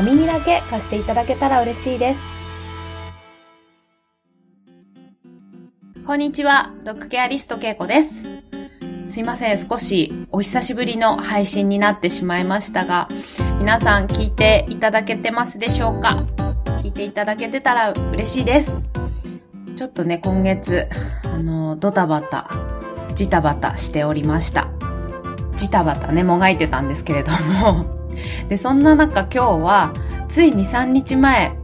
[0.00, 2.22] お耳だけ貸していただけたら嬉しいです。
[6.06, 8.24] こんにちは、ドッグケアリストけいこです。
[9.04, 13.08] すいません、少しお久しぶりの配信になってしまいましたが、
[13.58, 16.22] 皆さん聞いていただけてますでしょうか？
[16.82, 18.80] 聞いていただけてたら嬉しいです。
[19.76, 20.88] ちょっとね、今月、
[21.24, 22.48] あの、ドタバタ、
[23.14, 24.68] ジタバタしておりました。
[25.58, 27.99] ジタバタね、もがいてたんですけれども
[28.48, 29.92] で、そんな中今日は、
[30.28, 31.56] つい2、3日前、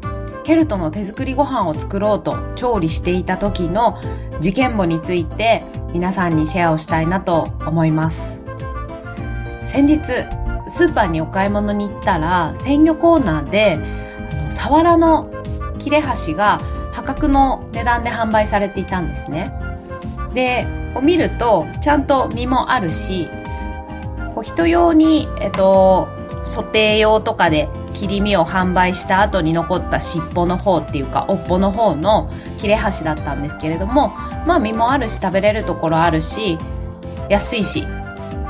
[0.44, 3.98] ケルトの手作りご飯を作ろうと調理していた時の
[4.41, 8.41] 事件簿について皆さんにシェアをしたいなと思います。
[9.64, 9.98] 先日、
[10.69, 13.78] スーパーにお買い物に行ったら、鮮魚コーナーで、
[14.50, 15.31] サワラの
[15.78, 16.59] 切れ端が
[16.92, 19.53] 破格の値段で販売されていたんですね。
[20.33, 23.28] で、こう見ると、ちゃんと身もあるし、
[24.34, 26.09] こう人用に、えっと、
[26.47, 34.08] ソテー用とかで切り身を販売した後に残った尻尾の方っていうか、尾っぽの方の切れ端だったんですけれども、
[34.47, 36.58] まあ身もあるし食べれるところあるし、
[37.28, 37.84] 安いし、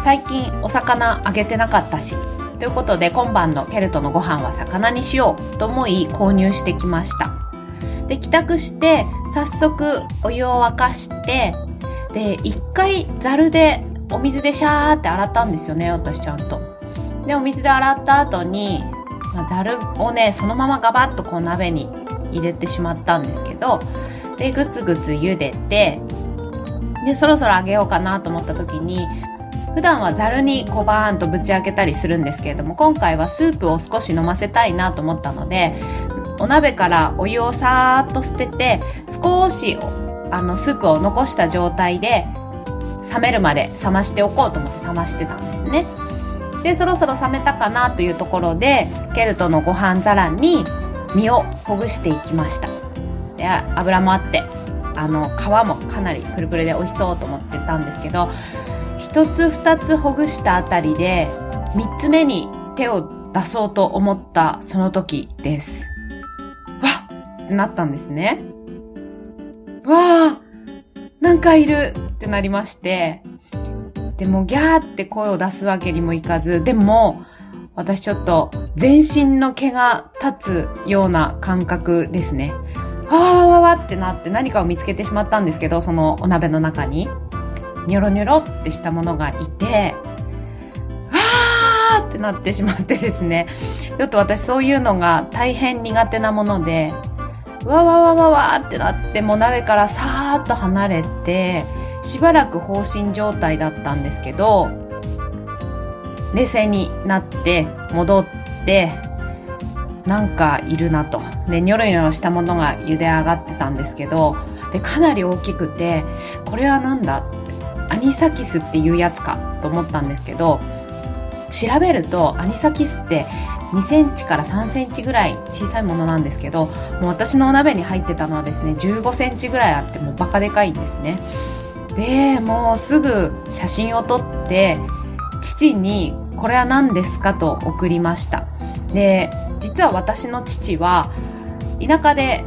[0.04, 2.14] 最近お魚あげてなかったし、
[2.58, 7.32] ということで今晩のケルトのご飯は魚にしようと思い購入してきました。
[8.06, 11.54] で、帰宅して、早速お湯を沸かして、
[12.12, 16.75] で、一回ザルでお水でシャーって洗ったんですよね、私ちゃんと。
[17.26, 18.84] で、お水で洗った後に、
[19.34, 21.88] まあ、ザルをね、そのままガバッとこう鍋に
[22.32, 23.80] 入れてしまったんですけど、
[24.36, 26.00] で、ぐつぐつ茹でて、
[27.04, 29.06] で、そろそろあげようかなと思った時に、
[29.74, 35.74] 普段はザルにこうバーンとぶち開けたりするんですけれども、今回はスープを少し飲ませたいなと思ったので、
[36.40, 38.80] お鍋からお湯をさーっと捨てて、
[39.22, 39.76] 少し
[40.30, 42.26] あのスープを残した状態で
[43.12, 46.05] 冷めるまで冷ましておこうと思って冷ましてたんですね。
[46.66, 50.64] で、そろそろ冷めたかなというところで、ケルトのご飯皿に
[51.14, 52.66] 身をほぐしていきました。
[53.36, 53.46] で、
[53.76, 54.42] 油もあって、
[54.96, 58.28] あの、皮もかなりプルプルで美味しそうと思ってたんですけど、
[58.98, 61.28] 一つ二つほぐしたあたりで、
[61.76, 65.86] 三つ目に手を出そうと思ったその時です。
[66.82, 68.40] わっってなったんですね。
[69.84, 70.46] わー
[71.20, 73.22] なんかいるってなりまして、
[74.16, 77.22] でもギャーって声を出すわけにもいかず、でも、
[77.74, 82.52] 私ちょっと全身の毛が立つような感覚ですね。
[83.10, 87.08] わわわわってなって何かを見つけてしまったんですけど、そのお鍋の中に。
[87.86, 89.94] ニョロニョロってしたものがいて、
[91.12, 93.46] わーってなってしまってですね。
[93.96, 96.92] ちょっと私そういうのが大変苦手なもので、
[97.64, 101.62] わわわわわってなって、もう鍋からさーっと離れて、
[102.06, 104.68] しばらく放心状態だったんですけど、
[106.34, 108.26] 冷静になって戻っ
[108.64, 108.92] て、
[110.06, 111.20] なんかいるなと。
[111.48, 114.36] で、ニョロニョロしたものが茹で上がってたんですけど、
[114.72, 116.04] で、かなり大きくて、
[116.44, 117.24] これはなんだ
[117.88, 120.60] アニサキスっていうやつかと思ったんですけど、
[121.50, 123.26] 調べるとアニサキスって
[123.72, 126.70] 2センチから3センチぐらい小さいものなんですけど、も
[127.02, 131.16] う私のお鍋に入ってたのはですね、15センチぐらいあってもうバカでかいんですね。
[131.96, 134.78] で、もうすぐ写真を撮って、
[135.42, 138.46] 父にこれは何ですかと送りました。
[138.92, 139.30] で、
[139.60, 141.10] 実は私の父は
[141.80, 142.44] 田舎で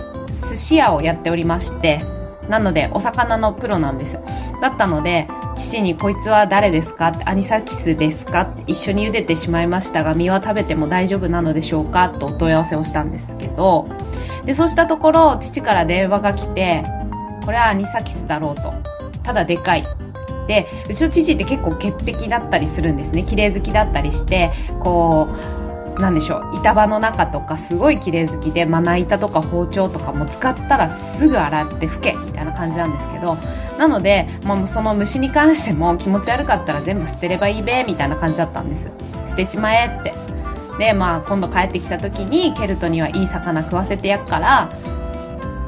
[0.49, 2.01] 寿司屋をやっておりまして、
[2.47, 4.19] なのでお魚のプロなんです。
[4.61, 13.87] だったので、父にこいつは誰ですかアニサキスですかって一緒に茹でてしまいましたが、身は食べても大丈夫なのでしょうかとお問い合わせをしたんですけど、
[14.45, 16.83] で、そうしたところ、父から電話が来て、
[17.45, 18.88] これはアニサキスだろうと。
[19.29, 19.83] ただでかい。
[20.47, 23.21] で、うちの父って結構潔癖だったりするんですね。
[23.21, 25.27] 綺麗好きだったりして、こ
[25.97, 33.37] う、なんでしょう、板場の中とかすごい綺麗好きで、まな板とか包丁とかも使ったらすぐ洗って拭けみたいな感じなんですけど、
[33.77, 38.89] なので、まあ、その虫に関しても気持ち悪かったら全部捨てればいいべ、みたいな感じだったんです。
[39.27, 40.13] 捨てちまえって。
[40.79, 44.69] で、まあ今度帰ってきた時にケルトにはいい魚食わせてやっから、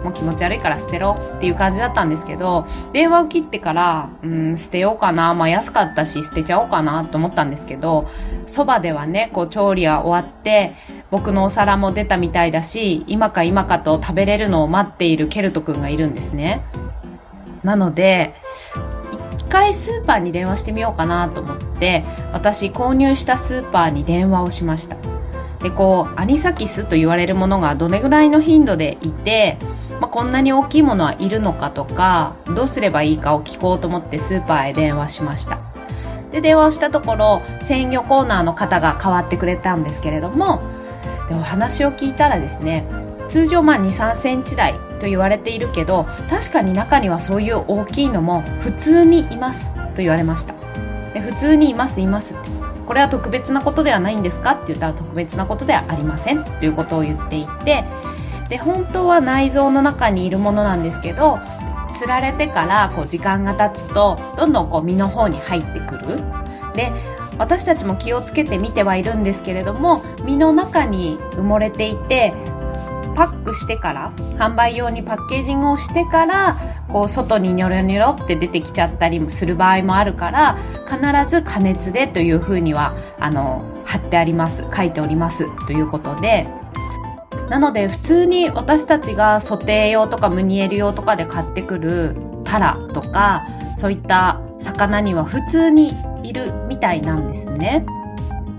[0.04, 5.34] もう気持ち悪いから捨てろっていう感じだったんですけど、電話を切ってから、うん、捨てようかな。
[5.34, 8.10] まあ安かったし捨てちゃおうかなと思ったんですけど、
[8.46, 10.76] そばではね、こう調理は終わって、
[11.12, 16.64] 僕のお皿も出たみたいだし、今か今かと食べれるのを待っているケルト君がいるんですね。
[17.64, 18.36] なので、
[19.34, 22.04] 一回スーパーに電話してみようかなと思って、
[22.34, 24.96] 私購入したスーパーに電話をしました。
[25.60, 29.58] で、こう、アニサキスと言われるものがどれぐらいの頻度でいて、
[30.02, 35.60] まあ、こんなに大きいものはいるのかとか、どうすればいいかを聞こうと思ってスーパーへ電話しました。
[36.32, 40.60] で、電話をしたところ、鮮魚コーナーの方が代わってくれたんですけれども、
[41.30, 42.88] でお話を聞いたらですね、
[43.30, 50.56] 通常まあ2、3センチ台と言われているけど、確かに中にはそういう大きいのも普通にいますと言われました。
[51.14, 52.50] で普通にいます、いますって。
[52.88, 57.86] これは特別なことではないんですかって言ったら特別なことではありませんということを言っていて、
[58.52, 61.40] で本当は内臓の中にいるものなんですけど
[61.96, 66.18] 釣られてからこう時間が経つとどんどんこう身の方に入ってくる。
[66.76, 66.92] で
[67.38, 72.34] 私たちも気をつけて見てはいるんですけれども身の中に埋もれていて
[73.16, 76.58] パックしてから販売用にパッケージングをしてから
[76.90, 80.58] こう外にニョロニョロって出てきちゃったりする場合もあるから
[80.88, 86.48] 必ず加熱でというふうにはあの貼ってあります書いておりますということで
[87.52, 92.16] なので普通に私たちがソテー用とかムニエル用とかで買ってくる
[92.46, 93.46] タラとか
[93.76, 95.92] そういった魚には普通に
[96.24, 97.86] いるみたいなんですね。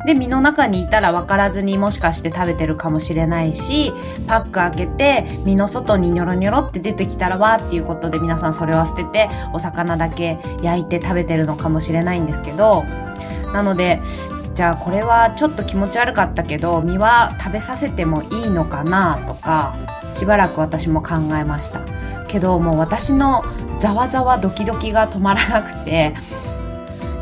[0.04, 3.94] で、身の中にいたら分からずにもしかして食べてるかもしれないし、
[4.26, 12.84] パック開けて身の外にニョロニョロって出てきたらわーっていうことで皆さんそれは捨ててお魚だけ焼いて食べてるのかもしれないんですけど、
[13.54, 14.02] なので、
[14.54, 19.74] じゃあこれはちょっと気持ち悪かったけど身は食べさせてもいいのかなとか
[20.14, 21.80] しばらく私も考えました。
[22.28, 23.42] けどもう私の
[23.78, 26.14] ざわざわドキドキが止まらなくて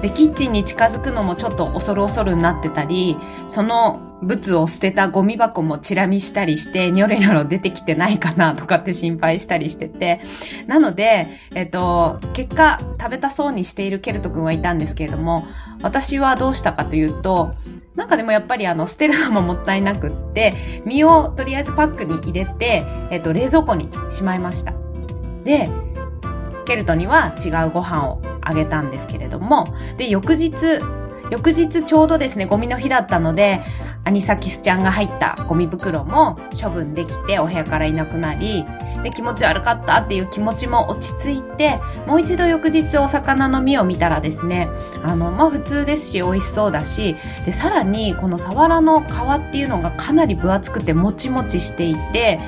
[0.02, 3.16] で、キッチンに近づくのもちょっと恐る恐るになってたり、
[3.46, 10.20] その物を捨てたゴミ箱もチラ見したりして、ニョロニョロ出てきてないかなとかって心配したりしてて、
[10.66, 15.46] なので、えっと、結果、食べたそうにしているケルト君はいたんですけれども、
[15.82, 17.50] 私はどうしたかというと、
[17.94, 24.72] なんかでもやっぱりあの、捨てるのももったいなくって、身をとりあえずパックに入れて、えっと、冷蔵庫にしまいました。
[25.44, 25.68] で、
[26.66, 29.64] ケルトには違うご飯をあげたんですけれども、
[29.96, 30.54] で、翌日、
[31.30, 33.62] 翌日ちょうどですね、ゴミの日だったので、
[34.04, 38.64] アニサキスちゃんが入ったゴミ袋も処分できてお部屋からいなくなり、
[39.02, 44.68] で、気持ち悪かったっていう気持ちも落ち着いて、もう一度翌日お魚の身を見たらですね、
[45.02, 52.40] あの、まあ、普通ですし、美味しそうだし、で、さらに、このサワラの皮っていうのがかなり分厚くてもちもちしていて、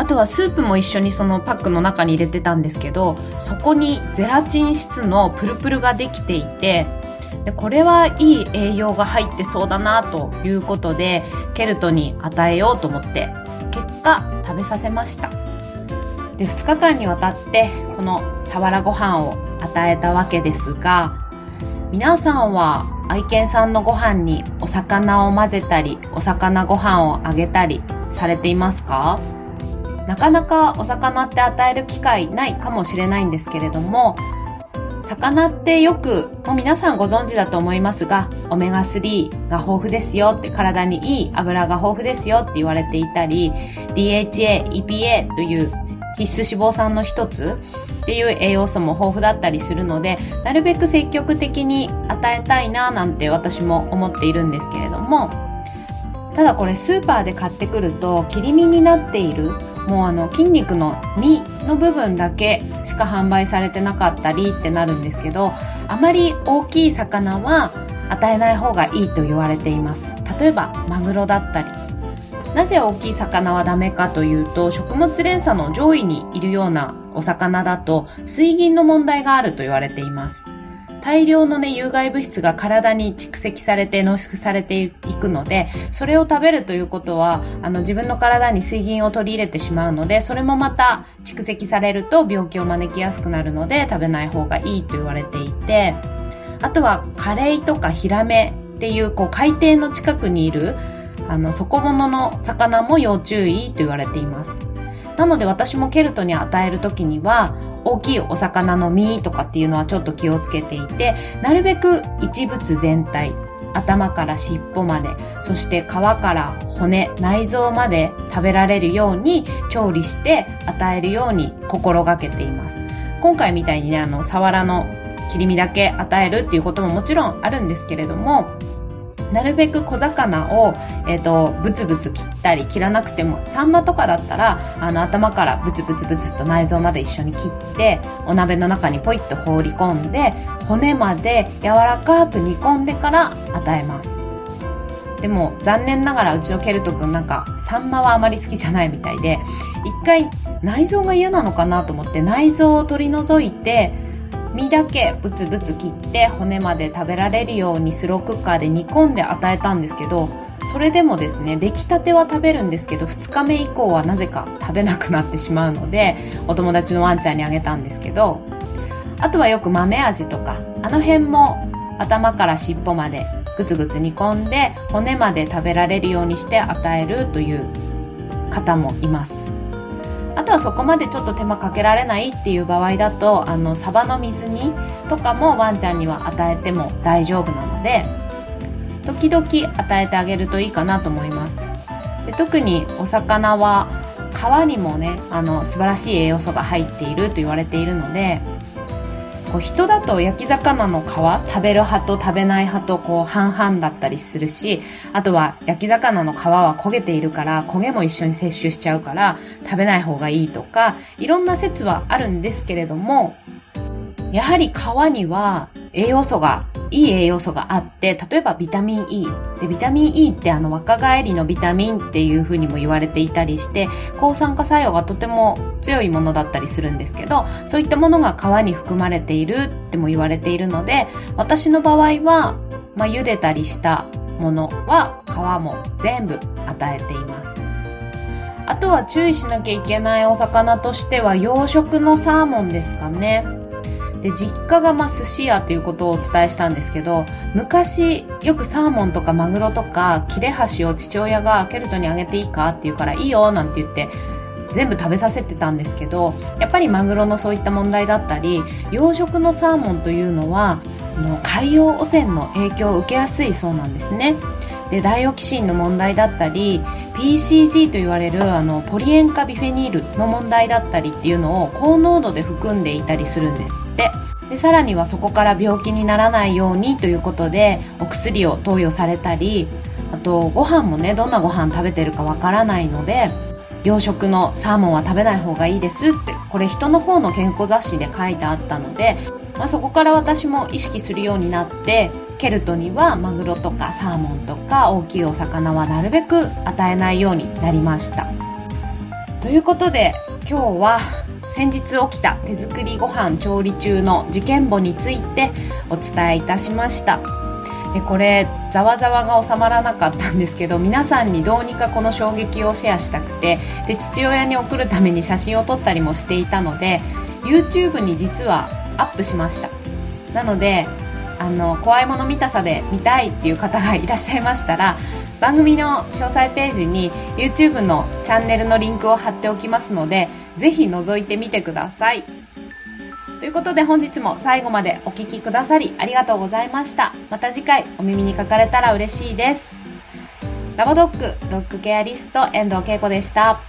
[0.00, 6.86] あとはスープも一緒にそのパックの中に入れてたんですけど、そこにゼラチン質のプルプルができていて、
[7.44, 13.28] でこれはいい栄養が入ってそうだなということで、ケルトに与えようと思って、
[13.72, 15.28] 結果食べさせました。
[16.38, 21.12] で、2日間にわたってこのサワラご飯を与えたわけですが、
[21.92, 29.18] 皆さんは愛犬さんのご飯にお魚を混ぜたり、お魚ご飯をあげたりされていますか？
[30.06, 34.16] なかなかお魚って与える機会ないかもしれないんですけれども、
[35.04, 43.52] 魚ってよく、もう皆さんご存知だと思いますが、オメガ3が豊富ですよって、体にいい油が豊富ですよって言われていたり、
[43.94, 45.70] DHA、EPA という
[46.16, 47.56] 必須脂肪酸の一つ
[48.02, 55.49] っていう栄養素も豊富だったりするので、なるべく積極的に与えたいななんて私も思っているんですけれども、
[56.40, 59.50] ただこれスーパーで買ってくると切り身になっている
[59.88, 65.52] もうあの筋肉の身の部分だけしか販売されてなかったりってなるんですけど
[65.86, 67.70] あまり大きい魚は
[68.08, 70.06] 与えない方がいいと言われています。
[70.40, 71.68] 例えばマグロだったり。
[72.54, 80.42] なぜ大きい魚はダメかというと食物連鎖の上位にいるようなお魚だと水銀の問題があると言われています。
[81.00, 95.94] 大量のね、有害物質が体に蓄積されて濃縮されていくので、それを食べるということは、あの、自分の体に水銀を取り入れてしまうので、それもまた蓄積されると病気を招きやすくなるので、食べない方がいいと言われていて、
[96.62, 100.76] あとは、カレイとかヒラメっていう、こう、海底の近くにいる、
[101.28, 104.69] あの、底物の魚も要注意と言われています。
[105.16, 113.34] なので私もケルトに与える時には大きいお魚の身とかっていうのはちょっと気をつけていてなるべく一物全体
[113.72, 115.10] 頭から尻尾まで
[115.42, 116.00] そして皮か
[116.34, 122.80] ら骨内臓まで食べられるように調理して与えるように心がけています。
[123.20, 124.86] 今回みたいにねあのサワラの
[125.30, 128.48] 切り身だけ与えるっていうことももちろんあるんですけれども
[129.32, 130.74] なるべく小魚を、
[131.06, 140.32] えっ、ー、と、ブツブツ切ったり切らなくても、サンマとかだったら、あの、頭からブツブツブツと内臓まで一緒に切って、お鍋の中にポイッと放り込んで、
[140.66, 144.20] 骨まで柔らかく煮込んでから与えます。
[145.20, 149.38] でも残念ながらうちのケルト君なんかサンマはあまり好きじゃないみたいで
[149.84, 150.30] 一回
[150.62, 153.92] 内臓が嫌なのかなと思って内臓を取り除いて
[154.60, 160.28] 身だけブツブツ切って骨まで食べられるようにスロークッカーで煮込んで与えたんですけど
[160.70, 168.42] それでもですね出来たては食べるんですけど2日目以降はなぜか食べなくなってしまうのでお友達のワンちゃんにあげたんですけど
[169.20, 171.56] あとはよく豆味とかあの辺も
[171.98, 173.24] 頭から尻尾まで
[173.56, 177.64] グツグツ煮込んで骨まで食べられるようにして与えるという
[178.50, 179.49] 方もいます。
[180.40, 184.72] あとはそこまでちょっと手間かけられないっていう場合だとあのサバの水煮
[185.10, 188.06] とかもワンちゃんには与えても大丈夫なので
[189.02, 191.60] 時々与えてあげるといいかなと思います。
[192.24, 193.86] で特にお魚は
[194.32, 198.40] 皮にもねあの素晴らしい栄養素が入っていると言われているので
[199.52, 201.06] こう人だと焼き魚の皮
[201.48, 204.80] 食べる派と食べない派とこう半々だったりするし
[205.12, 213.36] あとは焼き魚の皮は焦げているから焦げも一緒に摂取しちゃうから食べない方がいいとかいろんな説はあるんですけれども
[214.30, 214.72] やはり皮
[215.12, 219.26] には栄養素がいい栄養素があって、例えばビタミン E。
[219.60, 232.56] で、ビタミン E ってあの若返りのビタミンっていう風にも言われていたりして、抗酸化作用がとても強いものだったりするんですけど、そういったものが皮に含まれているっても言われているので、私の場合は、
[232.96, 234.06] まあ、茹でたりした
[234.38, 235.30] ものは皮
[235.62, 237.60] も全部与えています。
[238.66, 243.44] あとは注意しなきゃいけないお魚としては養殖のサーモンですかね。
[244.22, 247.24] で実家がま寿司屋ということをお伝えしたんですけど
[247.54, 254.08] 昔よくサーモンとかマグロとか切れ端を父親がケルトにあげていいかって言うからいいよなんて言って
[254.72, 258.62] 全部食べさせてたんですけどやっぱりマグロのそういった問題だったり
[258.92, 260.80] 養殖のサーモンというのは
[261.42, 264.36] 海洋汚染の影響を受けやすいそうなんですね。
[264.90, 266.80] でダイオキシンの問題だったり
[267.14, 274.10] PCG と言われるあのポリ塩化ビフェニールの問題だったりっていうのを高濃度で含んでいたりするんですって。
[274.48, 279.68] でさらにはそこから病気にならないようにということでお薬を投与されたり
[280.10, 283.30] あとご飯もねどんなご飯食べてるかわからないので
[283.84, 289.16] 養殖のサーモンは食べない方がいいですってこれ人の方の健康雑誌で書いてあったので
[289.60, 298.28] まあ、そこから私も意識するようになってケルトにはマグロとかサーモンとか大きいお魚はなるべく与えないようになりました。
[299.42, 300.14] ということで
[300.48, 301.00] 今日は
[301.48, 305.52] 先日起きた手作りご飯調理中の事件簿について
[305.90, 307.20] お伝えいたしました。
[307.92, 317.00] でこれざわざわが収まらなかったんですけど皆さんにどうにかこの衝撃をシェアしたくてで父親に送るために写真を撮ったりもしていたので
[317.42, 319.68] YouTube に実はアップしました。
[320.32, 320.86] なので
[321.40, 324.96] あの怖いもの見たさで見たいっていう方がいらっしゃいましたら
[325.40, 330.28] 番組の詳細ページに YouTube のチャンネルのリンクを貼っておきますので
[330.58, 332.24] ぜひ覗いてみてください。
[333.40, 337.14] ということで本日も最後までお聴きくださりありがとうございました。
[337.30, 339.74] また次回お耳にかかれたら嬉しいです。
[340.76, 343.62] ラボドッグドッグケアリスト遠藤恵子でした。